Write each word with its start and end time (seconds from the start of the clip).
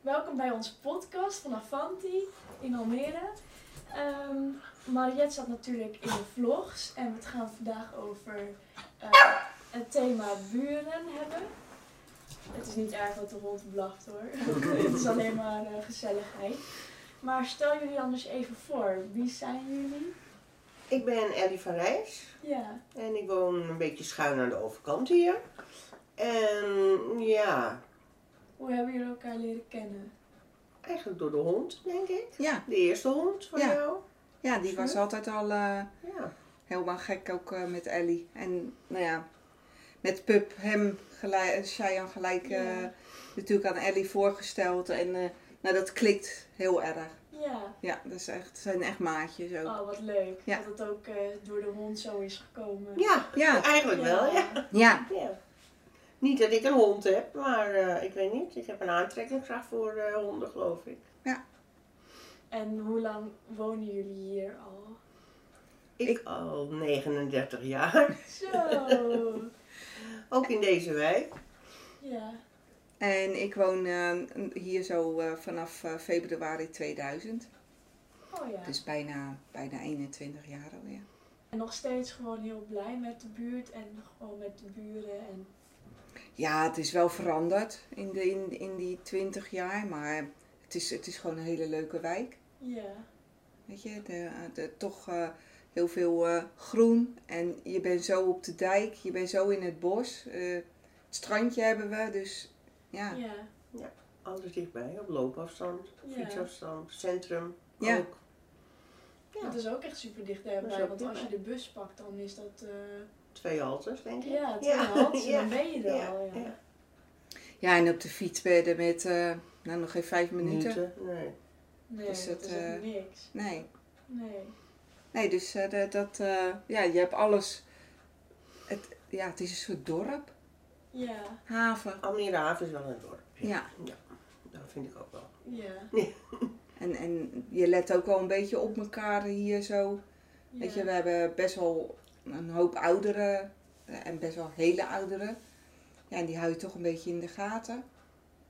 welkom 0.00 0.36
bij 0.36 0.50
onze 0.50 0.78
podcast 0.78 1.38
van 1.38 1.54
Avanti 1.54 2.24
in 2.60 2.74
Almere. 2.74 3.30
Ehm 3.94 4.36
Mariette 4.84 5.34
zat 5.34 5.48
natuurlijk 5.48 5.96
in 6.00 6.08
de 6.08 6.24
vlogs 6.32 6.92
en 6.94 7.16
we 7.16 7.26
gaan 7.26 7.50
vandaag 7.56 7.94
over 7.94 8.48
eh, 8.98 9.10
het 9.70 9.90
thema 9.90 10.26
buren 10.52 11.02
hebben. 11.06 11.48
Het 12.52 12.66
is 12.66 12.74
niet 12.74 12.92
erg 12.92 13.14
dat 13.14 13.30
de 13.30 13.36
hond 13.42 13.72
blaft 13.72 14.06
hoor. 14.06 14.22
het 14.76 14.94
is 14.94 15.06
alleen 15.06 15.34
maar 15.34 15.66
eh, 15.66 15.84
gezelligheid. 15.84 16.56
Maar 17.20 17.46
stel 17.46 17.78
jullie 17.78 18.00
anders 18.00 18.26
even 18.26 18.56
voor. 18.66 19.04
Wie 19.12 19.30
zijn 19.30 19.66
jullie? 19.68 20.14
Ik 20.88 21.04
ben 21.04 21.32
Ellie 21.32 21.60
van 21.60 21.74
Rijs 21.74 22.26
Ja, 22.40 22.80
en 22.96 23.16
ik 23.16 23.28
woon 23.28 23.54
een 23.54 23.78
beetje 23.78 24.04
schuin 24.04 24.40
aan 24.40 24.48
de 24.48 24.62
overkant 24.62 25.08
hier. 25.08 25.40
En 26.14 27.18
ja, 27.18 27.80
hoe 28.60 28.72
hebben 28.72 28.92
jullie 28.92 29.08
elkaar 29.08 29.36
leren 29.36 29.68
kennen? 29.68 30.12
eigenlijk 30.80 31.18
door 31.18 31.30
de 31.30 31.36
hond, 31.36 31.80
denk 31.84 32.08
ik. 32.08 32.26
Ja, 32.38 32.62
De 32.66 32.74
eerste 32.76 33.08
hond 33.08 33.46
van 33.46 33.60
Ja. 33.60 33.72
jou. 33.72 33.96
ja 34.40 34.58
die 34.58 34.76
was 34.76 34.96
altijd 34.96 35.28
al 35.28 35.42
eh, 35.50 35.80
Ja. 36.16 36.32
helemaal 36.64 36.98
gek 36.98 37.28
ook 37.32 37.52
eh, 37.52 37.64
met 37.64 37.86
Ellie. 37.86 38.28
En 38.32 38.74
nou 38.86 39.04
ja, 39.04 39.28
met 40.00 40.24
Pup 40.24 40.52
hem 40.56 40.98
gelijk, 41.18 41.60
Cheyenne 41.68 42.08
gelijk 42.08 42.42
eh, 42.48 42.80
Ja. 42.82 42.92
natuurlijk 43.36 43.68
aan 43.68 43.82
Ellie 43.82 44.10
voorgesteld. 44.10 44.88
En 44.88 45.14
eh, 45.14 45.28
nou, 45.60 45.74
dat 45.74 45.92
klikt 45.92 46.48
heel 46.56 46.82
erg. 46.82 47.18
Ja, 47.28 47.74
Ja, 47.80 48.00
dat 48.04 48.12
is 48.12 48.28
echt, 48.28 48.58
zijn 48.58 48.82
echt 48.82 48.98
maatjes 48.98 49.54
ook. 49.54 49.66
oh 49.66 49.86
wat 49.86 50.00
leuk 50.00 50.40
Ja. 50.44 50.56
dat 50.56 50.78
het 50.78 50.88
ook 50.88 51.06
eh, 51.06 51.14
door 51.42 51.60
de 51.60 51.70
hond 51.76 51.98
zo 52.00 52.18
is 52.18 52.44
gekomen. 52.52 52.92
Ja, 52.98 53.26
Ja. 53.34 53.62
eigenlijk 53.62 54.02
wel, 54.02 54.32
ja. 54.32 54.68
Ja, 54.70 55.06
ja. 55.10 55.38
Niet 56.20 56.38
dat 56.38 56.50
ik 56.52 56.64
een 56.64 56.72
hond 56.72 57.04
heb, 57.04 57.34
maar 57.34 57.74
eh, 57.74 58.02
ik 58.02 58.12
weet 58.12 58.32
niet. 58.32 58.56
Ik 58.56 58.66
heb 58.66 58.80
een 58.80 58.88
aantrekkingskracht 58.90 59.66
voor 59.66 59.92
eh, 59.92 60.14
honden, 60.14 60.48
geloof 60.48 60.86
ik. 60.86 60.98
En 62.48 62.78
hoe 62.78 63.00
lang 63.00 63.30
wonen 63.46 63.84
jullie 63.94 64.30
hier 64.30 64.56
al? 64.64 64.96
Ik, 65.96 66.08
Ik- 66.08 66.20
al 66.24 66.66
39 66.66 67.62
jaar. 67.64 68.16
Zo, 68.40 69.40
Ook 70.28 70.46
in 70.48 70.60
deze 70.60 70.92
wijk. 70.92 71.32
ja. 72.00 72.32
en 72.98 73.42
ik 73.42 73.54
woon 73.54 73.86
eh, 73.86 74.16
hier 74.52 74.82
zo 74.82 75.18
eh, 75.20 75.32
vanaf 75.32 75.84
eh, 75.84 75.94
februari 75.96 76.70
2000. 76.70 77.48
Oh 78.40 78.50
ja. 78.50 78.64
Dus 78.66 78.84
bijna, 78.84 79.36
bijna 79.50 79.80
21 79.80 80.48
jaar 80.48 80.70
alweer. 80.80 81.00
En 81.48 81.58
nog 81.58 81.72
steeds 81.72 82.12
gewoon 82.12 82.40
heel 82.40 82.64
blij 82.68 82.98
met 82.98 83.20
de 83.20 83.28
buurt 83.28 83.70
en 83.70 84.02
gewoon 84.18 84.38
met 84.38 84.58
de 84.58 84.80
buren. 84.80 85.18
En... 85.28 85.46
Ja, 86.40 86.64
het 86.64 86.78
is 86.78 86.92
wel 86.92 87.08
veranderd 87.08 87.80
in, 87.88 88.12
de, 88.12 88.30
in, 88.30 88.50
in 88.58 88.76
die 88.76 88.98
20 89.02 89.50
jaar, 89.50 89.86
maar 89.86 90.28
het 90.64 90.74
is, 90.74 90.90
het 90.90 91.06
is 91.06 91.18
gewoon 91.18 91.36
een 91.36 91.42
hele 91.42 91.68
leuke 91.68 92.00
wijk. 92.00 92.38
Ja, 92.58 93.04
Weet 93.64 93.82
je, 93.82 94.02
de, 94.02 94.30
de, 94.54 94.76
toch 94.76 95.08
eh, 95.08 95.28
heel 95.72 95.88
veel 95.88 96.28
eh, 96.28 96.44
groen. 96.56 97.18
En 97.26 97.60
je 97.62 97.80
bent 97.80 98.04
zo 98.04 98.22
op 98.28 98.44
de 98.44 98.54
dijk, 98.54 98.94
je 98.94 99.10
bent 99.10 99.30
zo 99.30 99.48
in 99.48 99.62
het 99.62 99.80
bos. 99.80 100.26
Eh, 100.26 100.54
het 100.54 100.64
strandje 101.10 101.62
hebben 101.62 101.88
we, 101.90 102.10
dus 102.10 102.54
ja. 102.90 103.14
ja, 103.70 103.92
Alles 104.22 104.52
dichtbij, 104.52 104.98
op 105.00 105.08
loopafstand, 105.08 105.92
Ja. 106.04 106.14
fietsafstand, 106.14 106.92
centrum 106.92 107.54
Ja. 107.78 107.98
ook. 107.98 108.18
Ja. 109.30 109.44
Het 109.44 109.54
is 109.54 109.68
ook 109.68 109.82
echt 109.82 109.96
super 109.98 110.18
Dat 110.18 110.26
dichtbij, 110.26 110.88
want 110.88 111.02
als 111.02 111.20
je 111.20 111.28
de 111.28 111.38
bus 111.38 111.68
pakt, 111.68 111.98
dan 111.98 112.18
is 112.18 112.34
dat... 112.34 112.64
Twee 113.32 113.60
haltes, 113.60 114.02
denk 114.02 114.24
ik. 114.24 114.30
ja, 114.30 114.58
twee 114.58 114.74
halten, 114.74 115.32
dan 115.32 115.48
ben 115.48 115.72
je 115.72 115.88
er 115.88 115.94
ja, 115.94 116.08
al. 116.08 116.30
Ja. 116.34 116.40
ja. 116.40 116.58
Ja, 117.58 117.76
en 117.76 117.88
op 117.88 118.00
de 118.00 118.08
fiets 118.08 118.42
ben 118.42 118.52
je 118.52 118.62
er 118.62 118.76
met 118.76 119.04
eh, 119.04 119.32
nou, 119.62 119.80
nog 119.80 119.90
geen 119.90 120.04
vijf 120.04 120.30
minuten. 120.30 120.68
Minuten, 120.68 120.92
nee. 121.04 121.30
Nee, 121.86 122.06
Dus 122.06 122.26
dat 122.26 122.34
het, 122.34 122.44
is 122.44 122.52
echt 122.52 122.76
eh, 122.76 122.82
niks. 122.82 123.28
Nee. 123.32 123.66
Nee. 124.06 124.44
Nee, 125.10 125.28
dus 125.28 125.54
eh, 125.54 125.70
dat, 125.70 125.92
dat 125.92 126.20
eh, 126.20 126.46
ja, 126.66 126.82
je 126.82 126.98
hebt 126.98 127.12
alles. 127.12 127.64
Het, 128.66 128.88
ja, 129.08 129.26
het 129.26 129.40
is 129.40 129.50
een 129.50 129.56
soort 129.56 129.86
dorp. 129.86 130.32
Ja, 130.90 131.38
Haven. 131.44 132.00
Almere 132.02 132.36
Haven 132.36 132.66
is 132.66 132.72
wel 132.72 132.82
een 132.82 133.00
dorp. 133.00 133.20
Ja. 133.34 133.70
ja. 133.84 133.94
Dat 134.50 134.60
vind 134.66 134.90
ik 134.90 134.98
ook 134.98 135.12
wel. 135.12 135.28
ja. 135.44 135.72
En, 136.78 136.94
en 136.94 137.44
je 137.48 137.66
let 137.66 137.92
ook 137.92 138.06
wel 138.06 138.18
een 138.18 138.26
beetje 138.26 138.58
op 138.58 138.78
elkaar 138.78 139.22
hier 139.22 139.62
zo. 139.62 140.00
Weet 140.50 140.72
je, 140.74 140.78
ja. 140.78 140.84
we 140.84 140.90
hebben 140.90 141.34
best 141.34 141.54
wel 141.54 141.98
een 142.24 142.50
hoop 142.50 142.74
ouderen 142.74 143.52
eh, 143.84 144.06
en 144.06 144.18
best 144.18 144.34
wel 144.34 144.50
hele 144.54 144.86
ouderen. 144.86 145.36
Ja, 146.08 146.16
en 146.16 146.26
die 146.26 146.38
hou 146.38 146.50
je 146.50 146.56
toch 146.56 146.74
een 146.74 146.82
beetje 146.82 147.10
in 147.10 147.20
de 147.20 147.28
gaten. 147.28 147.82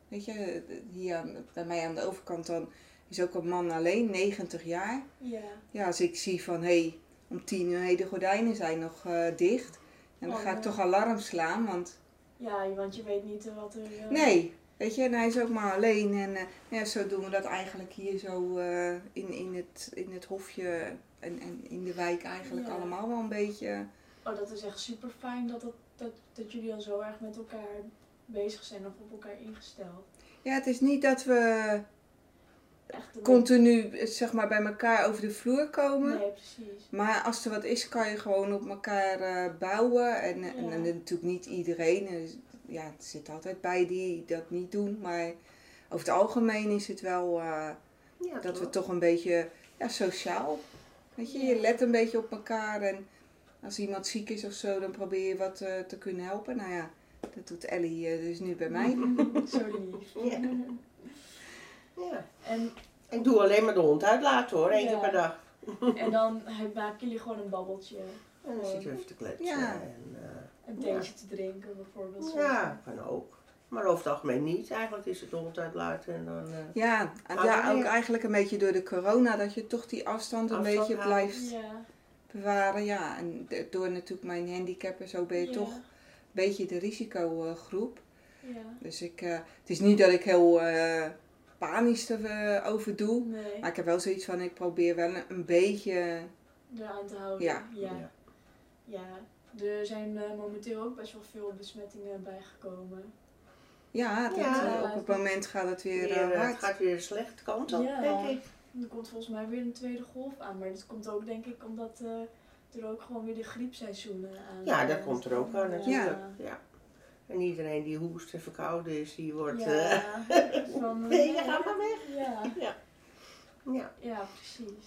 Weet 0.08 0.25
je, 0.25 0.62
hier 0.92 1.16
aan- 1.16 1.36
bij 1.53 1.64
mij 1.64 1.86
aan 1.86 1.94
de 1.94 2.06
overkant 2.06 2.47
dan 2.47 2.69
is 3.08 3.20
ook 3.22 3.34
een 3.34 3.48
man 3.48 3.70
alleen, 3.70 4.10
90 4.10 4.64
jaar. 4.64 5.03
Ja. 5.19 5.41
Ja, 5.70 5.86
als 5.86 6.00
ik 6.00 6.16
zie 6.16 6.42
van, 6.42 6.62
hé, 6.62 6.81
hey, 6.81 6.98
om 7.28 7.44
tien 7.44 7.70
uur, 7.70 7.78
hey, 7.81 7.97
de 7.97 8.06
gordijnen 8.06 8.56
zijn 8.56 8.78
nog 8.78 9.04
eh, 9.06 9.26
dicht. 9.36 9.78
En 10.19 10.28
dan 10.28 10.37
Oh, 10.37 10.42
ga 10.42 10.56
ik 10.56 10.62
toch 10.62 10.78
alarm 10.81 11.19
slaan, 11.19 11.66
want 11.66 11.98
ja, 12.37 12.69
want 12.75 12.97
je 12.97 13.02
weet 13.02 13.25
niet 13.25 13.50
wat 13.54 13.75
er... 13.75 14.04
eh, 14.04 14.10
nee, 14.10 14.54
weet 14.76 14.94
je, 14.94 15.02
en 15.02 15.12
hij 15.12 15.26
is 15.26 15.38
ook 15.41 15.48
maar 15.48 15.75
alleen. 15.75 16.14
En 16.14 16.37
eh, 16.37 16.42
ja, 16.69 16.84
zo 16.84 17.06
doen 17.06 17.25
we 17.25 17.31
dat 17.31 17.44
eigenlijk 17.44 17.92
hier 17.92 18.19
zo 18.19 18.56
eh, 18.58 18.92
in, 19.12 19.28
in, 19.32 19.54
het, 19.54 19.91
in 19.94 20.12
het 20.12 20.25
hofje 20.25 20.92
en, 21.20 21.41
en 21.41 21.60
in 21.69 21.84
de 21.84 21.94
wijk 21.94 22.22
eigenlijk 22.22 22.66
Ja. 22.66 22.72
allemaal 22.75 23.08
wel 23.08 23.19
een 23.19 23.28
beetje... 23.28 23.86
Oh, 24.25 24.36
dat 24.38 24.50
is 24.50 24.62
echt 24.62 24.78
super 24.78 25.10
fijn 25.19 25.47
dat, 25.47 25.60
dat, 25.60 25.75
dat, 25.97 26.12
dat 26.32 26.53
jullie 26.53 26.75
al 26.75 26.81
zo 26.81 27.00
erg 27.00 27.20
met 27.20 27.36
elkaar 27.36 27.69
bezig 28.26 28.64
zijn 28.64 28.86
of 28.86 28.92
op 29.00 29.10
elkaar 29.12 29.41
ingesteld. 29.41 30.06
Ja, 30.42 30.53
het 30.54 30.66
is 30.66 30.81
niet 30.81 31.03
dat 31.03 31.25
we 31.25 31.81
Echt 32.86 33.22
continu 33.22 33.91
zeg 34.06 34.32
maar, 34.32 34.48
bij 34.48 34.62
elkaar 34.64 35.08
over 35.08 35.20
de 35.20 35.31
vloer 35.31 35.70
komen. 35.70 36.19
Nee, 36.19 36.31
precies. 36.31 36.86
Maar 36.91 37.22
als 37.22 37.44
er 37.44 37.50
wat 37.50 37.64
is, 37.64 37.88
kan 37.88 38.10
je 38.10 38.16
gewoon 38.19 38.52
op 38.54 38.69
elkaar 38.69 39.20
eh, 39.20 39.52
bouwen. 39.58 40.22
En, 40.22 40.42
en, 40.42 40.64
Ja. 40.64 40.70
en 40.72 40.82
natuurlijk 40.82 41.22
niet 41.31 41.47
iedereen. 41.47 42.08
Er 42.08 42.28
Ja, 42.66 42.82
er 42.84 42.92
zit 42.98 43.28
altijd 43.28 43.60
bij 43.60 43.87
die 43.87 44.25
dat 44.26 44.50
niet 44.50 44.72
doen. 44.72 44.98
Maar 45.02 45.32
over 45.88 46.06
het 46.06 46.08
algemeen 46.16 46.70
is 46.70 46.87
het 46.87 47.00
wel 47.00 47.41
eh, 47.41 47.70
Ja, 48.20 48.38
dat 48.41 48.58
we 48.58 48.64
toch? 48.64 48.72
toch 48.72 48.88
een 48.88 48.98
beetje 48.98 49.48
ja, 49.78 49.88
sociaal. 49.88 50.58
Weet 51.20 51.32
je, 51.32 51.38
je 51.38 51.60
let 51.60 51.81
een 51.81 51.91
beetje 51.91 52.19
op 52.19 52.31
elkaar. 52.32 52.82
En 52.82 53.06
als 53.62 53.78
iemand 53.78 54.06
ziek 54.06 54.31
is 54.31 54.44
of 54.44 54.53
zo, 54.53 54.81
dan 54.81 54.91
probeer 54.91 55.28
je 55.28 55.36
wat 55.36 55.60
eh, 55.60 55.78
te 55.81 55.98
kunnen 55.98 56.25
helpen. 56.25 56.56
Nou 56.56 56.72
ja, 56.72 56.91
dat 57.34 57.48
doet 57.48 57.64
Ellie 57.64 58.08
eh, 58.08 58.20
dus 58.20 58.41
nu 58.41 58.56
bij 58.56 58.70
mij. 58.70 58.91
zo 59.53 59.58
lief. 59.66 60.32
Ja. 60.32 60.41
Ja. 61.97 62.26
En, 62.47 62.70
Ik 63.10 63.25
doe 63.25 63.41
alleen 63.41 63.64
maar 63.64 63.75
de 63.75 63.81
hond 63.81 64.04
uitlaten 64.04 64.56
hoor, 64.56 64.70
één 64.70 64.84
Ja. 64.84 64.91
keer 64.91 64.98
per 65.00 65.12
dag. 65.12 65.38
en 65.97 66.10
dan 66.10 66.42
maken 66.75 66.98
jullie 67.06 67.19
gewoon 67.19 67.38
een 67.38 67.48
babbeltje. 67.48 67.97
En 68.44 68.56
dan 68.56 68.64
zitten 68.66 68.88
we 68.91 68.94
even 68.94 69.06
te 69.06 69.14
kletsen. 69.14 69.44
Ja. 69.47 69.72
En, 69.72 70.16
eh, 70.22 70.69
Een 70.69 70.78
theetje 70.78 71.14
te 71.14 71.26
drinken 71.26 71.76
bijvoorbeeld. 71.76 72.32
ja, 72.32 72.81
kan 72.84 73.00
ook. 73.08 73.38
Maar 73.70 73.84
over 73.84 74.04
het 74.04 74.12
algemeen 74.14 74.44
niet. 74.44 74.70
Eigenlijk 74.70 75.06
is 75.06 75.20
het 75.20 75.31
hond 75.31 75.58
uitlaten 75.58 76.14
en 76.14 76.25
dan... 76.25 76.44
eh, 76.53 76.58
Ja, 76.75 77.12
en 77.26 77.42
ja, 77.44 77.72
ook 77.72 77.82
eigenlijk 77.84 78.22
een 78.22 78.32
beetje 78.32 78.56
door 78.58 78.72
de 78.72 78.82
corona, 78.82 79.36
dat 79.36 79.54
je 79.54 79.66
toch 79.66 79.86
die 79.86 80.08
afstand 80.08 80.50
een 80.50 80.56
Afstand 80.56 80.78
beetje 80.78 80.97
houden. 80.97 81.26
blijft 81.26 81.50
Ja. 81.50 81.84
bewaren. 82.32 82.84
Ja, 82.84 83.19
en 83.19 83.48
door 83.70 83.91
natuurlijk 83.91 84.26
mijn 84.26 84.53
handicap 84.53 85.00
en 85.00 85.08
zo 85.08 85.25
ben 85.25 85.38
je 85.38 85.47
ja. 85.47 85.53
toch 85.53 85.75
een 85.75 85.82
beetje 86.32 86.66
de 86.66 86.78
risicogroep. 86.78 88.00
Ja. 88.41 88.60
Dus 88.78 89.03
ik, 89.03 89.20
eh, 89.22 89.32
het 89.32 89.70
is 89.70 89.81
niet 89.81 89.98
dat 89.98 90.10
ik 90.10 90.22
heel 90.22 90.60
eh, 90.62 91.08
panisch 91.58 92.08
erover 92.08 92.97
doe. 92.97 93.25
Nee, 93.25 93.60
Maar 93.60 93.70
ik 93.70 93.76
heb 93.76 93.84
wel 93.84 94.00
zoiets 94.00 94.25
van, 94.25 94.41
ik 94.41 94.54
probeer 94.54 94.97
wel 94.97 95.08
een, 95.14 95.22
een 95.28 95.44
beetje... 95.44 96.20
eraan 96.78 97.06
te 97.06 97.16
houden. 97.16 97.47
Ja. 97.47 97.64
ja. 97.75 97.91
ja. 97.91 98.10
Ja, 98.84 99.64
er 99.64 99.87
zijn 99.87 100.16
eh, 100.19 100.37
momenteel 100.37 100.82
ook 100.82 100.97
best 100.97 101.12
wel 101.12 101.22
veel 101.31 101.52
besmettingen 101.56 102.22
bijgekomen. 102.22 103.12
Ja, 103.90 104.28
dat, 104.28 104.37
Ja. 104.38 104.82
eh, 104.82 104.90
op 104.90 105.06
het 105.06 105.16
moment 105.16 105.46
gaat 105.46 105.69
het 105.69 105.82
weer 105.82 106.02
Weer, 106.02 106.10
eh, 106.16 106.31
eh, 106.32 106.38
hard. 106.38 106.50
het 106.52 106.64
gaat 106.64 106.78
weer 106.78 106.94
de 106.94 107.00
slechte 107.02 107.42
kant 107.42 107.72
op, 107.72 107.82
Ja. 107.82 108.00
denk 108.00 108.28
ik. 108.28 108.44
Er 108.82 108.87
komt 108.88 109.08
volgens 109.08 109.28
mij 109.31 109.48
weer 109.48 109.60
een 109.60 109.72
tweede 109.72 110.02
golf 110.12 110.32
aan, 110.38 110.58
maar 110.58 110.69
dat 110.69 110.87
komt 110.87 111.08
ook 111.08 111.26
denk 111.26 111.46
ik 111.46 111.64
omdat 111.64 112.00
eh, 112.04 112.81
er 112.82 112.88
ook 112.88 113.02
gewoon 113.02 113.25
weer 113.25 113.34
de 113.34 113.44
griepseizoenen 113.44 114.31
aan 114.31 114.64
Ja, 114.64 114.84
dat 114.87 115.04
komt 115.04 115.25
er 115.25 115.34
ook 115.37 115.54
aan 115.54 115.70
natuurlijk. 115.70 116.19
Ja. 116.37 116.60
En 117.26 117.40
iedereen 117.40 117.82
die 117.82 117.96
hoest 117.96 118.32
en 118.34 118.40
verkouden 118.40 119.00
is, 119.00 119.14
die 119.14 119.34
wordt... 119.34 119.60
Ja, 119.60 119.66
eh, 120.28 120.62
van, 120.81 121.08
Nee, 121.08 121.32
je 121.32 121.38
gaat 121.38 121.64
maar 121.64 121.78
weg. 121.78 121.98
Ja, 122.16 122.43
ja. 123.72 123.90
ja, 124.00 124.26
precies. 124.36 124.86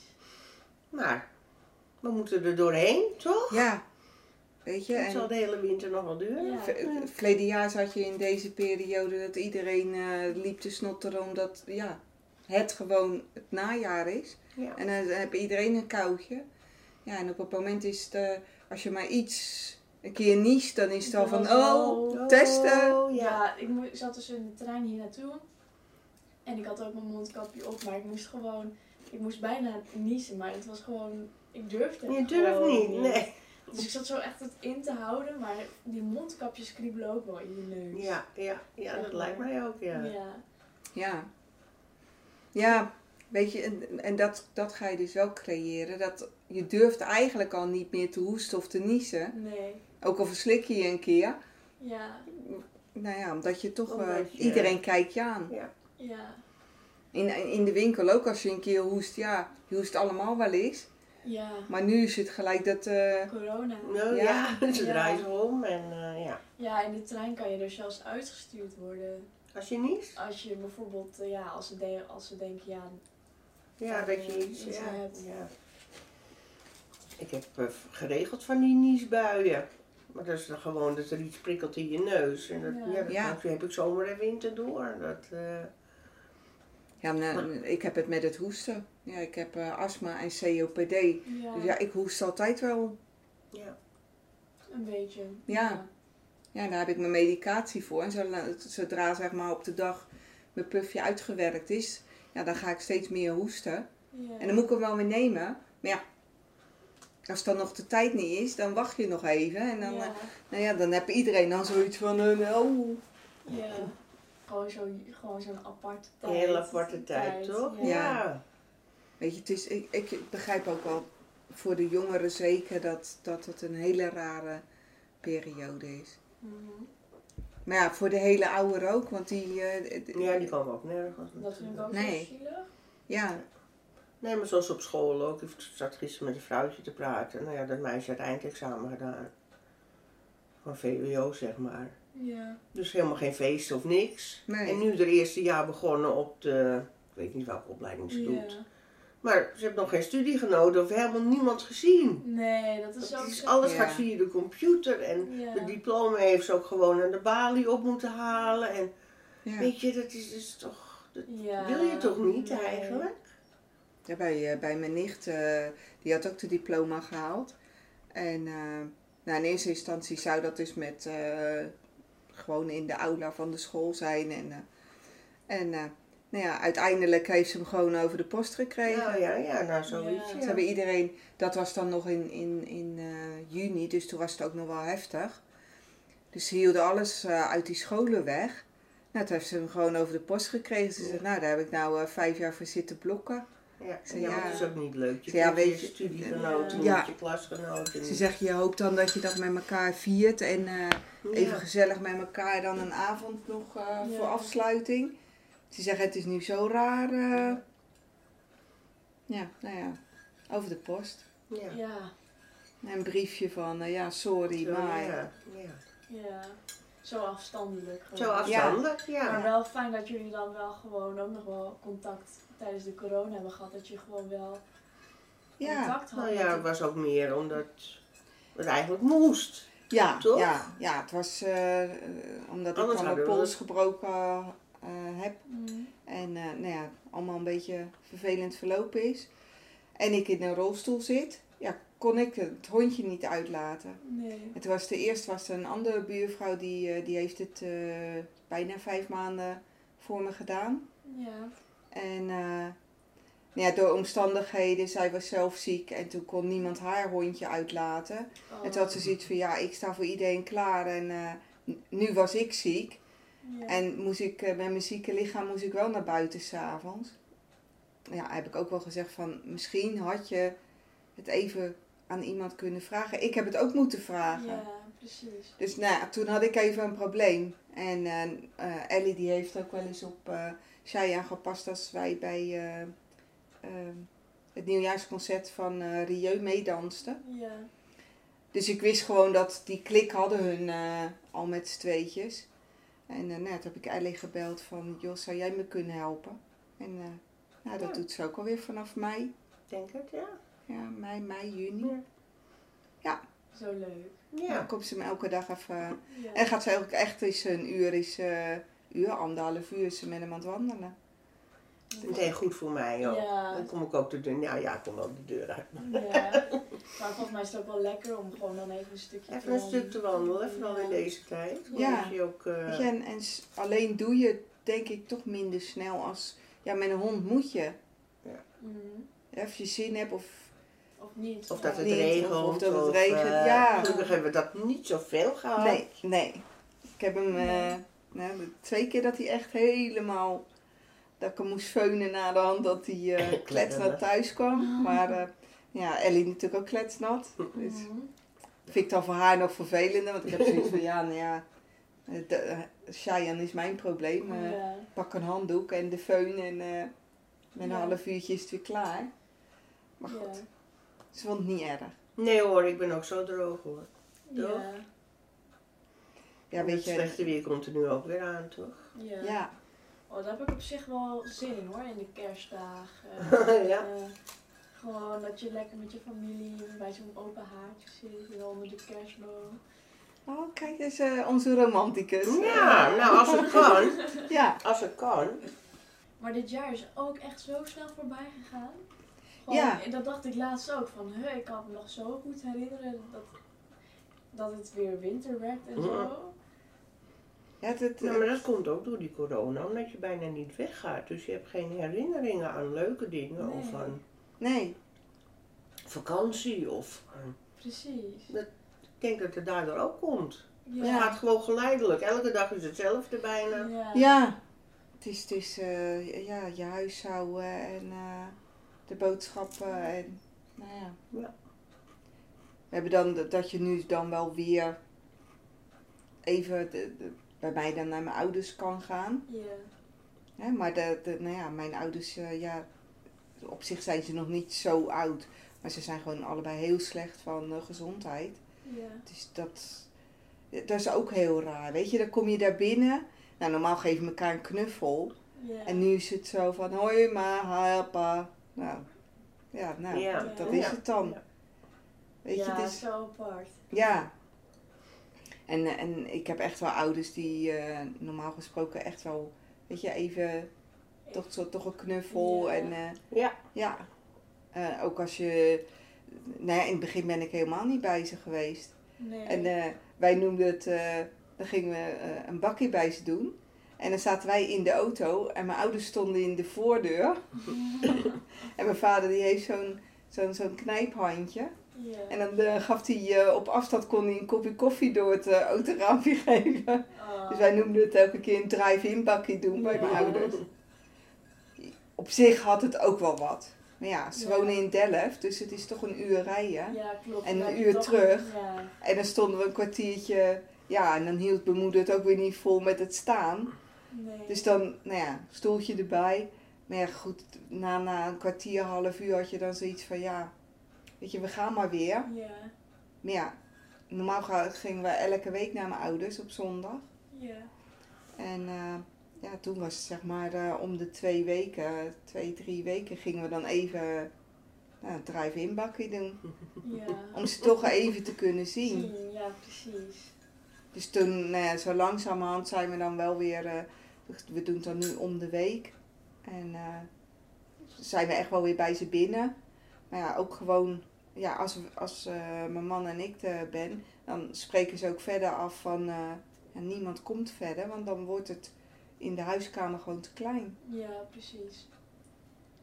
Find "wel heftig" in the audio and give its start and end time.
184.68-185.41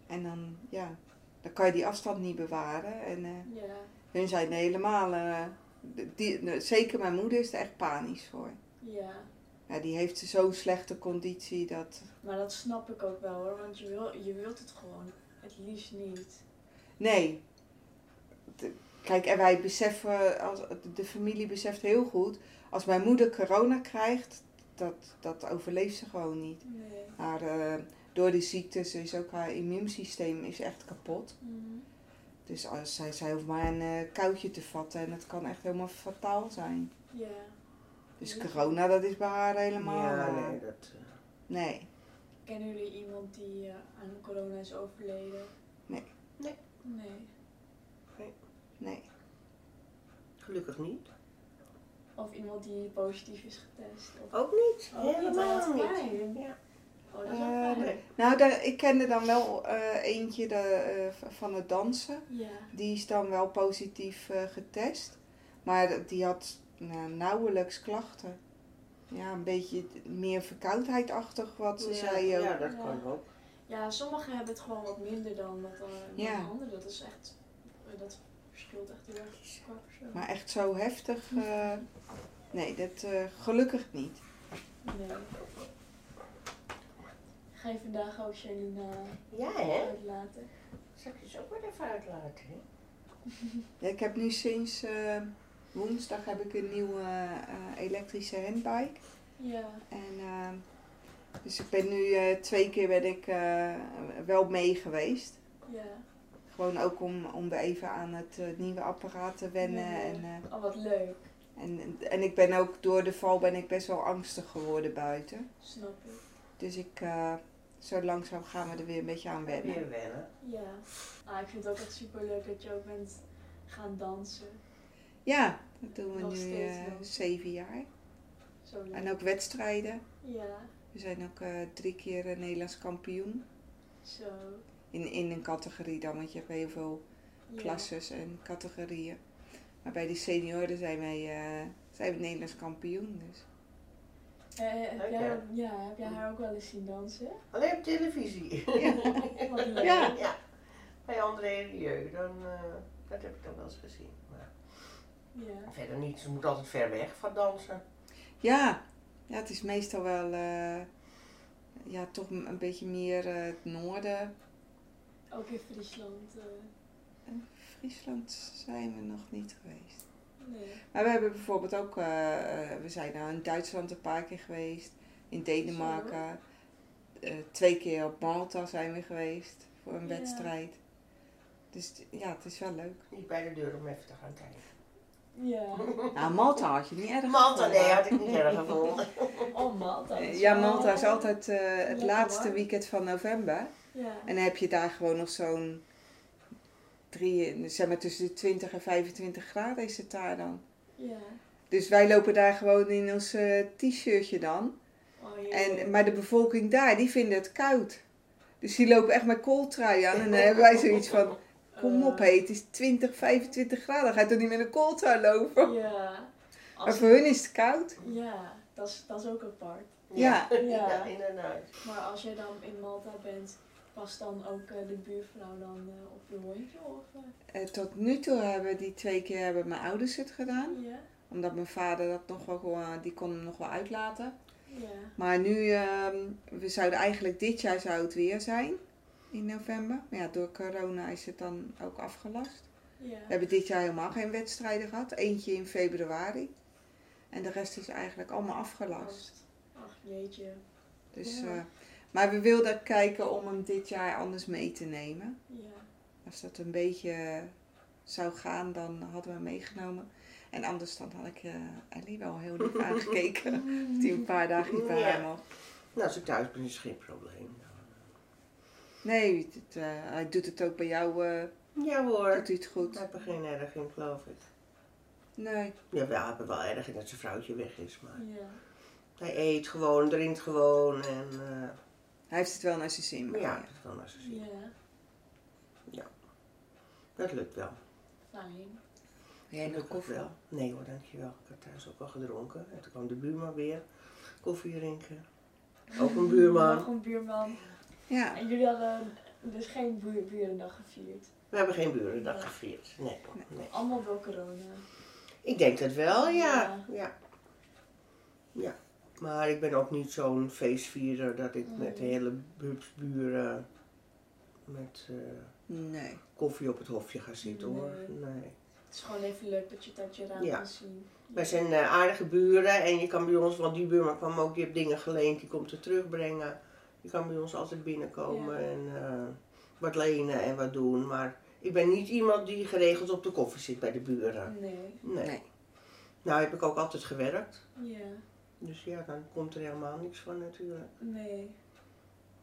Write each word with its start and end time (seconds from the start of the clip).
En 0.06 0.22
dan, 0.22 0.56
ja, 0.68 0.96
dan 1.40 1.52
kan 1.52 1.66
je 1.66 1.72
die 1.72 1.86
afstand 1.86 2.18
niet 2.20 2.36
bewaren. 2.36 3.02
En 3.04 3.24
eh, 3.24 3.62
Ja. 3.62 3.74
hun 4.10 4.28
zijn 4.28 4.52
helemaal, 4.52 5.48
die- 6.16 6.60
zeker 6.60 6.98
mijn 6.98 7.14
moeder 7.14 7.38
is 7.38 7.52
er 7.52 7.60
echt 7.60 7.76
panisch 7.76 8.26
voor. 8.30 8.50
Ja. 8.80 9.10
Ja, 9.66 9.78
die 9.78 9.96
heeft 9.96 10.18
zo'n 10.18 10.52
slechte 10.52 10.98
conditie 10.98 11.66
dat... 11.66 12.02
Maar 12.20 12.36
dat 12.36 12.52
snap 12.52 12.90
ik 12.90 13.02
ook 13.02 13.20
wel 13.20 13.34
hoor, 13.34 13.58
want 13.60 13.78
je, 13.78 13.88
wil, 13.88 14.16
je 14.24 14.32
wilt 14.34 14.58
het 14.58 14.70
gewoon 14.70 15.04
het 15.40 15.52
liefst 15.58 15.92
niet. 15.92 16.42
Nee. 16.96 17.42
Kijk, 19.02 19.26
en 19.26 19.36
wij 19.36 19.60
beseffen, 19.60 20.40
als, 20.40 20.60
de 20.94 21.04
familie 21.04 21.46
beseft 21.46 21.80
heel 21.80 22.04
goed, 22.04 22.38
als 22.70 22.84
mijn 22.84 23.02
moeder 23.02 23.30
corona 23.36 23.78
krijgt, 23.78 24.42
dat, 24.74 24.94
dat 25.20 25.48
overleeft 25.48 25.96
ze 25.96 26.04
gewoon 26.06 26.40
niet. 26.40 26.64
Nee. 26.72 27.02
Haar, 27.16 27.42
eh, 27.42 27.82
door 28.12 28.30
die 28.30 28.40
ziektes 28.40 28.94
is 28.94 29.14
ook 29.14 29.30
haar 29.30 29.52
immuunsysteem 29.52 30.44
is 30.44 30.60
echt 30.60 30.84
kapot. 30.84 31.34
Mhm. 31.38 31.76
Dus 32.44 32.66
als 32.66 32.94
zij, 32.94 33.12
zij 33.12 33.32
hoeft 33.32 33.46
maar 33.46 33.66
een 33.66 33.80
eh, 33.80 34.12
koudje 34.12 34.50
te 34.50 34.62
vatten 34.62 35.00
en 35.00 35.12
het 35.12 35.26
kan 35.26 35.46
echt 35.46 35.62
helemaal 35.62 35.88
fataal 35.88 36.50
zijn. 36.50 36.92
Ja. 37.10 37.26
Dus 38.18 38.34
Ja. 38.34 38.44
corona, 38.46 38.86
dat 38.86 39.02
is 39.02 39.16
bij 39.16 39.28
haar 39.28 39.56
helemaal... 39.56 39.96
Ja, 40.16 40.26
eh, 40.26 40.48
nee, 40.48 40.60
dat... 40.60 40.90
eh, 40.94 41.00
nee. 41.46 41.86
Kennen 42.44 42.68
jullie 42.68 43.04
iemand 43.04 43.34
die 43.34 43.70
aan 43.70 44.10
corona 44.22 44.58
is 44.58 44.74
overleden? 44.74 45.44
Nee. 45.86 46.02
Nee. 46.36 46.54
Nee. 46.82 47.10
Nee. 48.18 48.32
Gelukkig 50.36 50.78
niet. 50.78 51.08
Of 52.14 52.32
iemand 52.34 52.64
die 52.64 52.88
positief 52.88 53.44
is 53.44 53.56
getest? 53.74 54.10
Of... 54.24 54.32
Ook 54.34 54.50
niet. 54.52 54.92
Oh, 54.94 55.02
Helemaal 55.14 55.72
niet. 55.74 56.36
Ja. 56.42 56.56
Oh, 57.12 57.18
dat 57.22 57.32
is 57.32 57.38
wel 57.38 57.48
Eh, 57.48 57.76
nee. 57.76 58.00
Nou, 58.14 58.36
daar, 58.36 58.64
ik 58.64 58.76
kende 58.76 59.06
dan 59.06 59.26
wel 59.26 59.66
eh, 59.66 60.02
eentje 60.04 60.48
de, 60.48 60.54
eh, 60.54 61.28
van 61.28 61.54
het 61.54 61.68
dansen. 61.68 62.22
Ja. 62.28 62.48
Die 62.72 62.94
is 62.94 63.06
dan 63.06 63.30
wel 63.30 63.48
positief 63.48 64.28
eh, 64.30 64.42
getest. 64.42 65.18
Maar 65.62 66.06
die 66.06 66.24
had 66.24 66.58
nou, 66.76 67.10
nauwelijks 67.10 67.80
klachten. 67.82 68.38
ja, 69.08 69.32
een 69.32 69.44
beetje 69.44 69.84
meer 70.04 70.42
verkoudheidachtig 70.42 71.56
wat 71.56 71.82
ze 71.82 71.88
ja, 71.88 71.94
zei 71.94 72.36
ook. 72.38 72.42
ja, 72.44 72.56
dat 72.56 72.72
Ja. 72.72 72.78
kan 72.78 73.04
ook. 73.04 73.24
Ja, 73.66 73.90
sommigen 73.90 74.36
hebben 74.36 74.54
het 74.54 74.60
gewoon 74.62 74.82
wat 74.82 74.98
minder 74.98 75.36
dan, 75.36 75.62
wat, 75.62 75.70
Ja. 76.14 76.36
de 76.36 76.46
anderen. 76.50 76.72
Dat 76.72 76.84
is 76.84 77.00
echt, 77.02 77.36
eh, 77.92 78.00
dat 78.00 78.18
verschilt 78.60 78.90
echt 78.90 79.06
heel 79.06 79.16
erg 79.24 79.60
qua 79.64 79.74
persoon. 79.86 80.08
Maar 80.12 80.28
echt 80.28 80.50
zo 80.50 80.76
heftig, 80.76 81.30
eh, 81.36 81.72
nee, 82.50 82.74
dat 82.74 83.02
eh, 83.02 83.24
gelukkig 83.40 83.86
niet. 83.90 84.18
Nee. 84.98 85.16
Ga 87.54 87.68
je 87.68 87.78
vandaag 87.82 88.20
ook 88.26 88.34
Janine 88.34 88.88
Ja, 89.36 89.52
hè? 89.52 89.86
uitlaten? 89.88 90.48
Zal 90.94 91.12
ik 91.12 91.18
je 91.22 91.28
zo 91.28 91.38
maar 91.50 91.58
even 91.70 91.84
uitlaten, 91.84 92.44
hè? 92.48 92.58
Ja, 93.78 93.88
ik 93.88 94.00
heb 94.00 94.16
nu 94.16 94.30
sinds 94.30 94.82
eh, 94.82 95.22
woensdag 95.72 96.24
heb 96.24 96.40
ik 96.44 96.54
een 96.54 96.72
nieuwe 96.72 97.00
eh, 97.00 97.82
elektrische 97.84 98.40
handbike. 98.40 99.00
Ja. 99.36 99.68
En, 99.88 100.20
dus 101.42 101.60
ik 101.60 101.70
ben 101.70 101.88
nu 101.88 102.12
eh, 102.12 102.36
twee 102.40 102.70
keer 102.70 102.88
ben 102.88 103.04
ik 103.04 103.26
eh, 103.26 103.74
wel 104.26 104.44
mee 104.48 104.74
geweest. 104.74 105.38
Ja. 105.72 105.82
Gewoon 106.60 106.78
ook 106.78 107.00
om, 107.00 107.24
om 107.24 107.52
even 107.52 107.90
aan 107.90 108.14
het 108.14 108.38
eh, 108.38 108.46
nieuwe 108.56 108.80
apparaat 108.80 109.36
te 109.36 109.50
wennen. 109.50 109.90
Ja. 109.90 110.00
En, 110.02 110.24
eh, 110.24 110.54
Oh, 110.54 110.62
wat 110.62 110.76
leuk. 110.76 111.16
en, 111.58 111.96
en 112.10 112.22
ik 112.22 112.34
ben 112.34 112.52
ook 112.52 112.82
door 112.82 113.04
de 113.04 113.12
val 113.12 113.38
ben 113.38 113.54
ik 113.54 113.68
best 113.68 113.86
wel 113.86 114.04
angstig 114.04 114.50
geworden 114.50 114.94
buiten. 114.94 115.50
Snap 115.60 115.94
ik. 116.04 116.12
Dus 116.56 116.76
ik, 116.76 117.00
eh, 117.00 117.34
zo 117.78 118.02
langzaam 118.02 118.44
gaan 118.44 118.70
we 118.70 118.76
er 118.76 118.86
weer 118.86 118.98
een 118.98 119.04
beetje 119.06 119.28
aan 119.28 119.44
wennen. 119.44 119.74
Weer 119.74 119.88
wennen. 119.88 120.28
Ja. 120.50 120.72
Ah, 121.24 121.40
ik 121.40 121.46
vind 121.48 121.64
het 121.64 121.72
ook 121.72 121.78
echt 121.78 121.92
super 121.92 122.24
leuk 122.24 122.46
dat 122.46 122.62
je 122.62 122.74
ook 122.74 122.84
bent 122.84 123.12
gaan 123.66 123.96
dansen. 123.98 124.48
Ja, 125.22 125.58
dat 125.78 125.94
doen 125.94 126.14
we 126.14 126.20
Nog 126.20 126.32
nu 126.32 126.68
zeven 127.00 127.50
jaar. 127.52 127.84
Zo 128.62 128.82
leuk. 128.82 128.92
En 128.92 129.10
ook 129.10 129.20
wedstrijden. 129.20 130.00
Ja. 130.20 130.56
We 130.92 130.98
zijn 130.98 131.24
ook 131.30 131.40
eh, 131.40 131.50
drie 131.72 131.94
keer 131.94 132.38
Nederlands 132.38 132.78
kampioen. 132.78 133.44
Zo. 134.02 134.24
In, 134.90 135.12
in 135.12 135.30
een 135.30 135.42
categorie 135.42 136.00
dan, 136.00 136.16
want 136.16 136.32
je 136.32 136.38
hebt 136.38 136.50
heel 136.50 136.68
veel 136.68 137.02
Ja. 137.54 137.60
klasses 137.62 138.10
en 138.10 138.40
categorieën. 138.42 139.16
Maar 139.82 139.92
bij 139.92 140.06
de 140.06 140.14
senioren 140.14 140.76
zijn 140.78 140.98
wij 140.98 141.28
eh, 141.30 141.66
zijn 141.92 142.12
we 142.14 142.20
Nederlands 142.20 142.56
kampioen. 142.56 143.22
Dus. 143.28 143.44
Eh, 144.56 144.66
heb, 144.72 144.98
Leuk, 144.98 145.10
jij, 145.10 145.38
ja, 145.52 145.70
heb 145.88 145.98
jij 145.98 146.06
haar 146.08 146.30
ook 146.30 146.38
wel 146.38 146.54
eens 146.54 146.68
zien 146.68 146.86
dansen? 146.86 147.28
Alleen 147.50 147.76
op 147.76 147.82
televisie. 147.82 148.62
Ja. 148.80 148.94
ja. 150.18 150.36
Bij 151.04 151.22
André 151.22 151.48
Rieu, 151.62 152.10
dan, 152.10 152.30
eh, 152.44 152.62
dat 153.08 153.22
heb 153.22 153.34
ik 153.36 153.44
dan 153.44 153.54
wel 153.56 153.64
eens 153.64 153.78
gezien. 153.82 154.08
Maar 154.30 154.48
Ja. 155.32 155.72
verder 155.72 155.96
niet, 155.96 156.18
ze 156.18 156.30
moet 156.30 156.44
altijd 156.44 156.66
ver 156.68 156.90
weg 156.90 157.16
van 157.18 157.34
dansen. 157.34 157.82
Ja, 158.38 158.82
ja, 159.26 159.36
het 159.36 159.50
is 159.50 159.62
meestal 159.62 160.02
wel 160.02 160.32
eh, 160.32 160.80
ja, 161.84 162.06
toch 162.10 162.30
een 162.30 162.58
beetje 162.58 162.86
meer 162.86 163.26
eh, 163.26 163.42
het 163.44 163.64
noorden. 163.64 164.34
Ook 165.34 165.46
in 165.48 165.60
Friesland. 165.72 166.34
eh, 166.36 167.32
In 167.32 167.44
Friesland 167.78 168.52
zijn 168.66 168.96
we 168.96 169.02
nog 169.02 169.20
niet 169.28 169.56
geweest. 169.62 170.04
nee. 170.44 170.74
Maar 170.92 171.04
we 171.04 171.10
hebben 171.10 171.32
bijvoorbeeld 171.32 171.74
ook, 171.74 171.96
eh, 171.96 172.72
eh, 172.72 172.80
we 172.82 172.88
zijn 172.88 173.12
nou 173.14 173.30
in 173.32 173.42
Duitsland 173.42 173.90
een 173.90 174.00
paar 174.00 174.22
keer 174.22 174.38
geweest, 174.38 174.92
in 175.28 175.42
Denemarken, 175.42 176.38
eh, 177.20 177.34
twee 177.50 177.76
keer 177.76 178.04
op 178.04 178.20
Malta 178.20 178.66
zijn 178.66 178.92
we 178.92 179.02
geweest 179.02 179.66
voor 179.82 179.92
een 179.94 180.08
Ja. 180.08 180.18
wedstrijd. 180.18 180.74
Dus 181.70 181.92
ja, 182.10 182.28
het 182.28 182.44
is 182.44 182.58
wel 182.58 182.72
leuk. 182.74 182.94
Niet 183.08 183.26
bij 183.26 183.48
de 183.48 183.54
deur 183.54 183.74
om 183.76 183.86
even 183.86 184.06
te 184.06 184.12
gaan 184.20 184.32
kijken. 184.34 184.58
Ja. 185.48 185.62
Nou, 186.20 186.34
Malta 186.34 186.72
had 186.78 186.88
je 186.88 186.94
niet 186.94 187.10
erg 187.10 187.26
Malta, 187.26 187.64
gevonden. 187.64 187.82
nee, 187.82 187.92
had 187.92 188.06
ik 188.10 188.20
niet 188.20 188.36
erg 188.36 188.54
gevonden. 188.58 189.06
Oh, 189.52 189.78
Malta. 189.78 190.18
Ja, 190.18 190.54
Malta 190.54 190.92
is 190.92 191.04
altijd 191.04 191.48
eh, 191.48 191.58
het 191.58 191.88
Lekker 191.88 192.06
laatste 192.06 192.42
warm. 192.42 192.54
weekend 192.54 192.86
van 192.86 193.04
november. 193.04 193.66
Ja. 193.92 194.16
En 194.24 194.34
dan 194.34 194.44
heb 194.44 194.56
je 194.56 194.68
daar 194.68 194.90
gewoon 194.90 195.16
nog 195.16 195.28
zo'n 195.28 195.82
drie, 197.08 197.68
zeg 197.68 197.86
maar 197.86 197.98
tussen 197.98 198.26
de 198.26 198.32
20 198.32 198.72
en 198.72 198.80
25 198.80 199.44
graden 199.44 199.84
is 199.84 199.96
het 199.96 200.10
daar 200.10 200.36
dan. 200.36 200.60
Ja. 200.94 201.16
Dus 201.68 201.88
wij 201.88 202.08
lopen 202.08 202.34
daar 202.34 202.54
gewoon 202.54 202.88
in 202.88 203.12
ons 203.12 203.34
eh, 203.34 203.64
t-shirtje 203.76 204.38
dan. 204.38 204.78
Oh, 205.22 205.28
jee. 205.42 205.50
En, 205.52 205.90
maar 205.90 206.04
de 206.04 206.12
bevolking 206.12 206.70
daar, 206.70 206.96
die 206.96 207.10
vinden 207.10 207.38
het 207.38 207.52
koud. 207.52 208.00
Dus 208.58 208.76
die 208.76 208.88
lopen 208.88 209.14
echt 209.14 209.24
met 209.24 209.40
kooltrui 209.40 210.02
aan. 210.02 210.20
En 210.20 210.30
dan 210.30 210.40
hebben 210.40 210.62
wij 210.62 210.76
zoiets 210.76 211.08
van, 211.08 211.36
kom 211.80 212.06
op 212.06 212.20
Eh, 212.20 212.26
hé, 212.26 212.38
het 212.38 212.48
is 212.48 212.64
20, 212.70 213.16
25 213.16 213.82
graden. 213.82 214.12
Ga 214.12 214.20
je 214.20 214.26
toch 214.26 214.38
niet 214.38 214.48
met 214.48 214.58
een 214.58 214.70
kooltrui 214.70 215.20
lopen? 215.20 215.72
Ja. 215.72 216.28
Maar 216.76 216.94
voor 216.94 217.08
hun 217.08 217.26
is 217.26 217.42
het 217.42 217.52
koud. 217.52 217.96
ja, 218.04 218.52
dat 218.74 218.88
is, 218.88 219.04
dat 219.08 219.20
is 219.20 219.26
ook 219.26 219.42
apart. 219.42 219.84
Ja. 220.12 220.46
ja. 220.50 220.58
Ja. 220.60 221.04
inderdaad. 221.04 221.62
Maar 221.86 221.98
als 221.98 222.22
jij 222.22 222.34
dan 222.34 222.56
in 222.60 222.80
Malta 222.80 223.10
bent, 223.22 223.56
past 223.94 224.18
dan 224.18 224.46
ook 224.46 224.60
eh, 224.60 224.88
de 224.88 224.96
buurvrouw 225.04 225.58
dan 225.58 225.88
eh, 225.88 226.12
op 226.14 226.20
je 226.28 226.36
hondje? 226.36 226.78
Of, 226.82 227.22
eh? 227.52 227.62
Tot 227.62 227.96
nu 227.96 228.18
toe 228.18 228.38
hebben 228.40 228.76
die 228.76 228.94
twee 228.94 229.22
keer 229.22 229.44
hebben 229.44 229.68
mijn 229.68 229.80
ouders 229.80 230.16
het 230.16 230.30
gedaan. 230.30 230.80
Ja. 230.82 230.98
Omdat 231.28 231.54
mijn 231.54 231.66
vader 231.66 232.08
dat 232.08 232.26
nog 232.26 232.44
wel, 232.46 232.58
gewoon- 232.58 233.00
die 233.02 233.12
kon 233.12 233.30
hem 233.30 233.44
nog 233.44 233.56
wel 233.56 233.68
uitlaten. 233.68 234.34
Ja. 234.66 234.88
Maar 235.14 235.38
nu, 235.38 235.70
ehm, 235.70 236.16
we 236.50 236.68
zouden 236.68 236.98
eigenlijk 236.98 237.40
dit 237.40 237.60
jaar 237.60 237.80
zou 237.80 238.02
het 238.02 238.14
weer 238.14 238.40
zijn. 238.40 238.72
In 239.30 239.46
november. 239.46 240.00
Maar 240.08 240.20
ja, 240.20 240.28
door 240.28 240.52
corona 240.52 241.08
is 241.08 241.26
het 241.26 241.38
dan 241.38 241.74
ook 241.82 241.98
afgelast. 241.98 242.62
Ja. 242.96 243.08
We 243.08 243.16
hebben 243.28 243.48
dit 243.48 243.66
jaar 243.66 243.80
helemaal 243.80 244.10
geen 244.10 244.30
wedstrijden 244.30 244.88
gehad. 244.88 245.12
Eentje 245.12 245.52
in 245.52 245.66
februari. 245.66 246.54
En 247.28 247.42
de 247.42 247.50
rest 247.50 247.76
is 247.76 247.88
eigenlijk 247.88 248.30
allemaal 248.30 248.56
afgelast. 248.56 249.32
Ach 249.76 249.96
jeetje. 250.02 250.52
Dus, 251.14 251.40
Ja. 251.40 251.66
Maar 252.10 252.30
we 252.30 252.40
wilden 252.40 252.82
kijken 252.82 253.30
om 253.32 253.46
hem 253.46 253.62
dit 253.64 253.88
jaar 253.88 254.16
anders 254.16 254.46
mee 254.46 254.72
te 254.72 254.84
nemen. 254.84 255.38
Ja. 255.46 255.68
Als 256.26 256.40
dat 256.40 256.58
een 256.58 256.70
beetje 256.70 257.42
zou 258.04 258.32
gaan, 258.32 258.72
dan 258.72 259.02
hadden 259.02 259.22
we 259.30 259.30
hem 259.36 259.42
meegenomen. 259.42 260.08
En 260.50 260.64
anders 260.64 260.96
dan 260.96 261.12
had 261.16 261.26
ik 261.26 261.42
eh 261.42 261.54
Ellie 261.88 262.18
wel 262.18 262.38
heel 262.38 262.56
lief 262.56 262.78
aangekeken. 262.90 263.54
Of 263.94 264.00
die 264.00 264.12
een 264.12 264.24
paar 264.24 264.48
dagen 264.48 264.74
niet 264.74 264.86
bij 264.86 264.98
Ja. 264.98 265.10
haar 265.10 265.20
mocht. 265.22 265.42
Nou, 265.92 266.06
als 266.06 266.16
ik 266.16 266.24
thuis 266.24 266.50
ben 266.50 266.64
is 266.64 266.72
het 266.72 266.80
geen 266.82 266.98
probleem. 266.98 267.56
Nee, 269.02 269.48
het, 269.52 269.76
eh, 269.76 269.82
hij 269.86 270.28
doet 270.28 270.46
het 270.46 270.62
ook 270.62 270.76
bij 270.76 270.86
jou. 270.86 271.26
eh 271.26 271.42
Ja 271.72 272.04
hoor. 272.06 272.34
doet 272.34 272.46
hij 272.46 272.56
het 272.56 272.66
goed? 272.66 272.92
Ik 272.94 272.98
heb 273.00 273.14
er 273.14 273.20
geen 273.20 273.44
erg 273.44 273.74
in, 273.74 273.90
geloof 273.94 274.20
ik. 274.26 274.36
Nee. 275.34 275.72
Ja, 275.90 276.06
we 276.06 276.16
hebben 276.16 276.46
wel 276.46 276.62
erg 276.62 276.88
in 276.88 276.94
dat 276.94 277.08
zijn 277.08 277.20
vrouwtje 277.20 277.54
weg 277.54 277.78
is, 277.78 278.00
maar 278.02 278.20
Ja. 278.26 278.48
hij 279.18 279.36
eet 279.38 279.68
gewoon, 279.68 280.08
drinkt 280.08 280.40
gewoon 280.40 281.02
en 281.02 281.26
uh, 281.32 281.68
Hij 282.30 282.38
heeft 282.38 282.52
het 282.52 282.62
wel 282.62 282.76
naar 282.76 282.90
zijn 282.90 283.02
zin. 283.06 283.40
ja, 283.40 283.54
dat 283.60 283.70
is 283.70 283.82
wel 283.82 283.94
naar 283.94 284.08
zijn 284.08 284.22
zin. 284.22 284.44
Ja. 285.90 286.06
Dat 287.14 287.32
lukt 287.32 287.54
wel. 287.54 287.70
Fijn. 288.30 288.78
Jij 289.48 289.68
nog 289.68 289.88
koffie? 289.88 290.14
wel. 290.14 290.30
Nee 290.48 290.72
hoor, 290.72 290.84
dankjewel. 290.84 291.28
Ik 291.28 291.48
heb 291.48 291.60
thuis 291.60 291.88
ook 291.88 292.00
al 292.00 292.06
gedronken. 292.08 292.66
En 292.72 292.80
toen 292.80 292.90
kwam 292.90 293.06
de 293.06 293.14
buurman 293.14 293.54
weer 293.54 293.82
koffie 294.40 294.74
drinken. 294.74 295.24
Ook 296.00 296.10
een 296.16 296.28
buurman. 296.34 296.74
Nog 296.76 296.86
een 296.86 297.00
buurman. 297.00 297.56
Ja. 298.06 298.36
En 298.36 298.48
jullie 298.48 298.66
hadden 298.66 299.12
dus 299.40 299.66
geen 299.66 299.98
buur 299.98 300.24
burendag 300.24 300.76
gevierd. 300.76 301.26
We 301.48 301.56
hebben 301.56 301.74
geen 301.74 301.92
burendag 301.92 302.42
gevierd. 302.42 302.94
Nee. 302.98 303.20
nee. 303.48 303.68
Allemaal 303.70 304.04
door 304.04 304.20
corona. 304.20 304.64
Ik 305.40 305.58
denk 305.58 305.78
het 305.78 305.94
wel, 305.94 306.28
ja. 306.28 306.84
Ja. 306.88 306.94
ja. 306.94 307.16
Ja. 308.52 308.76
Maar 309.20 309.50
ik 309.50 309.60
ben 309.60 309.74
ook 309.74 309.90
niet 309.90 310.12
zo'n 310.12 310.50
feestvierder 310.50 311.36
dat 311.36 311.54
ik 311.54 311.66
met 311.76 311.96
de 311.96 312.02
Mm. 312.02 312.08
hele 312.08 312.32
buren 312.94 313.66
met 314.64 315.08
eh, 315.08 315.14
Nee. 315.66 316.16
koffie 316.36 316.68
op 316.70 316.78
het 316.78 316.86
hofje 316.86 317.18
ga 317.20 317.34
zitten 317.34 317.68
hoor. 317.68 317.90
Nee. 318.08 318.42
Het 318.86 318.94
is 318.98 319.00
gewoon 319.00 319.22
even 319.22 319.48
leuk 319.48 319.70
dat 319.70 319.84
je 319.84 319.90
uit 319.98 320.16
je 320.16 320.26
raam 320.26 320.44
Ja. 320.44 320.56
kan 320.56 320.66
zien. 320.66 321.04
Wij 321.26 321.44
zijn 321.44 321.72
eh, 321.72 321.92
aardige 321.92 322.24
buren 322.24 322.82
en 322.82 322.98
je 322.98 323.06
kan 323.06 323.26
bij 323.26 323.34
ons, 323.36 323.56
want 323.56 323.74
die 323.74 323.86
buurman 323.86 324.16
kwam 324.18 324.38
ook, 324.38 324.54
die 324.54 324.62
heeft 324.64 324.74
dingen 324.76 324.98
geleend, 324.98 325.40
die 325.40 325.48
komt 325.48 325.72
er 325.72 325.80
terugbrengen. 325.80 326.60
Je 327.00 327.10
kan 327.10 327.28
bij 327.28 327.38
ons 327.38 327.54
altijd 327.54 327.84
binnenkomen 327.84 328.60
Ja. 328.62 328.68
en 328.70 328.90
eh, 329.04 329.22
wat 329.78 329.94
lenen 329.94 330.42
en 330.42 330.56
wat 330.56 330.72
doen. 330.72 331.06
Maar 331.06 331.40
ik 331.58 331.72
ben 331.72 331.88
niet 331.88 332.08
iemand 332.08 332.46
die 332.46 332.64
geregeld 332.66 333.10
op 333.10 333.22
de 333.22 333.30
koffie 333.30 333.60
zit 333.60 333.80
bij 333.80 333.92
de 333.92 334.00
buren. 334.00 334.56
Nee. 334.60 334.98
Nee. 335.00 335.26
Nee. 335.26 335.42
Nou 336.22 336.40
heb 336.40 336.52
ik 336.52 336.62
ook 336.62 336.76
altijd 336.76 337.04
gewerkt. 337.04 337.66
Ja. 337.80 337.98
Dus 338.62 338.84
ja, 338.84 339.02
dan 339.06 339.22
komt 339.32 339.54
er 339.54 339.60
helemaal 339.60 339.98
niks 339.98 340.20
van 340.20 340.38
natuurlijk. 340.38 340.88
Nee. 340.98 341.50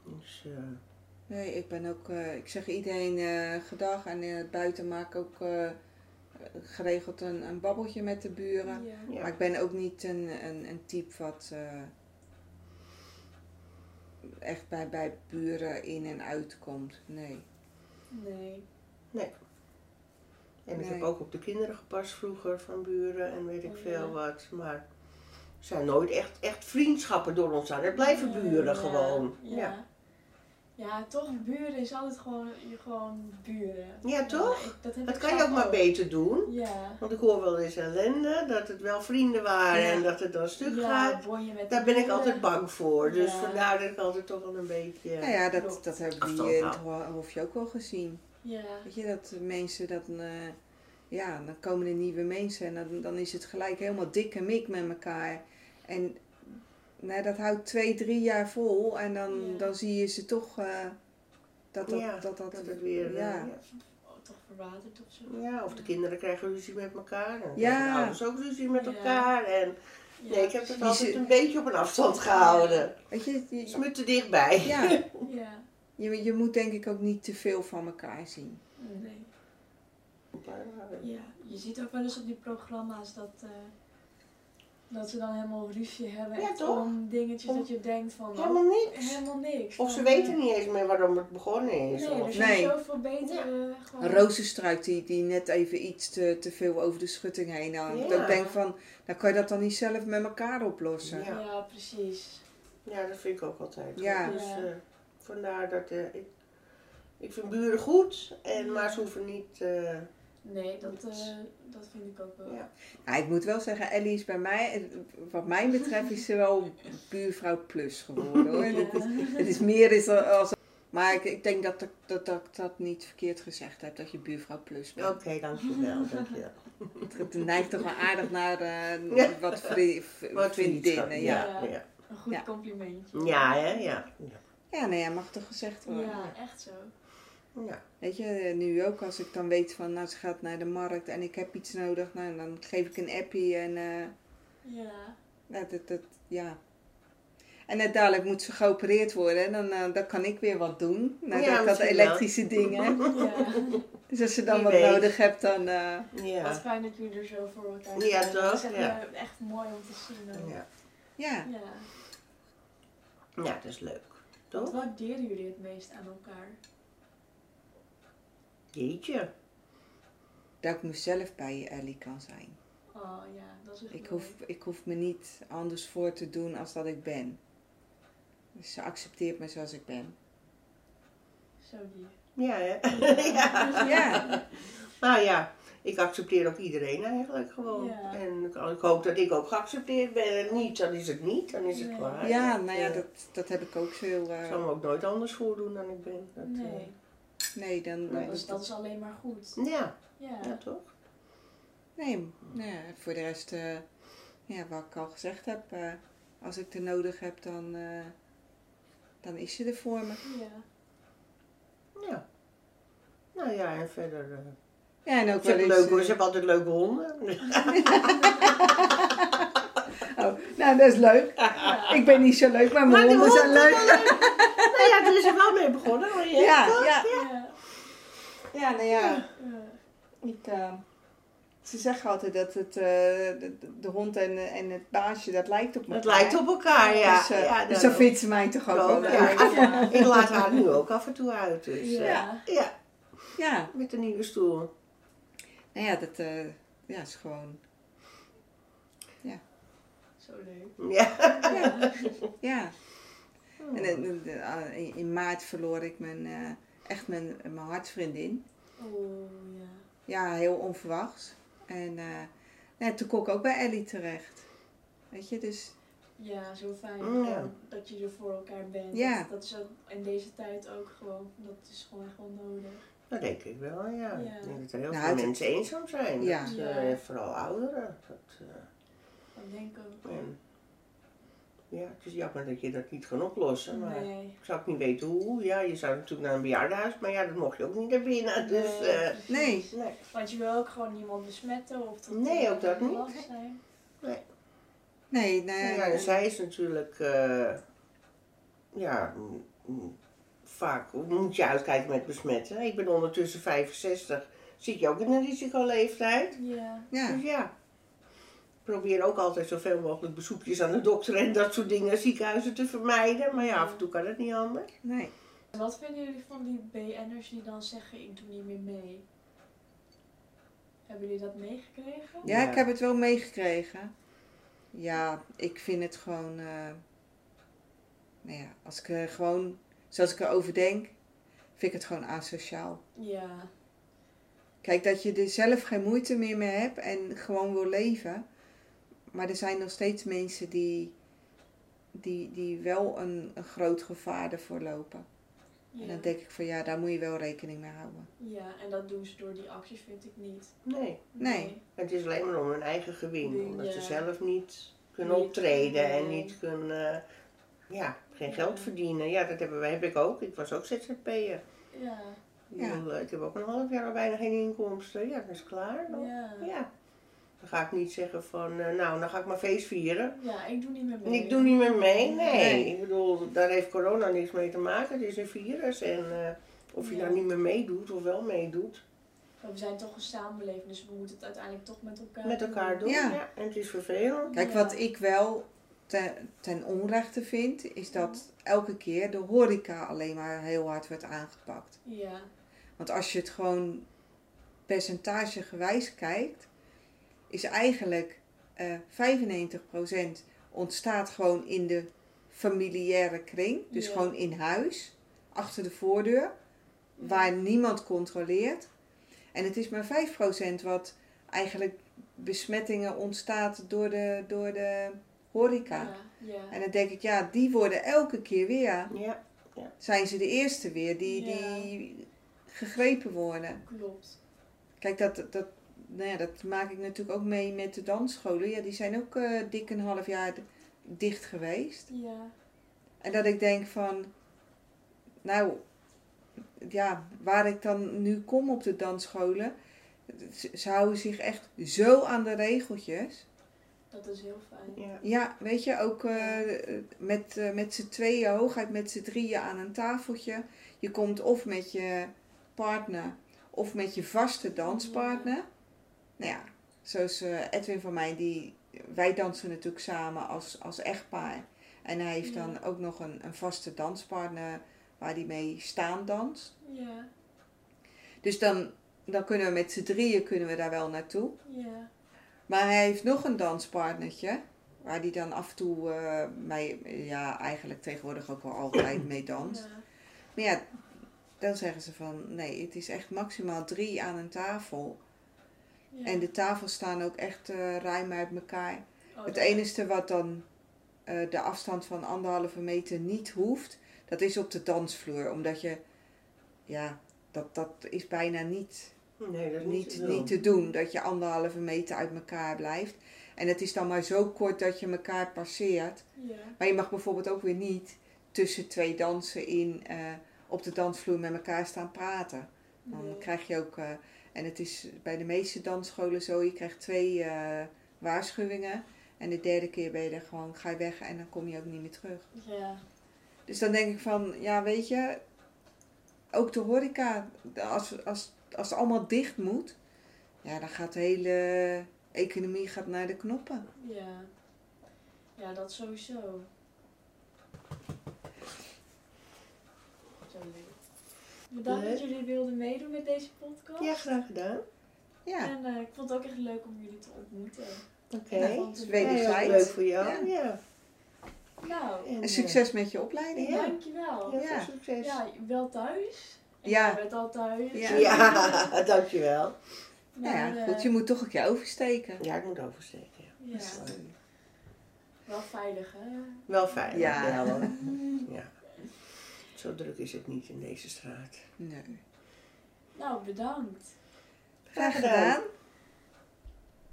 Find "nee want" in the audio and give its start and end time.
289.83-290.31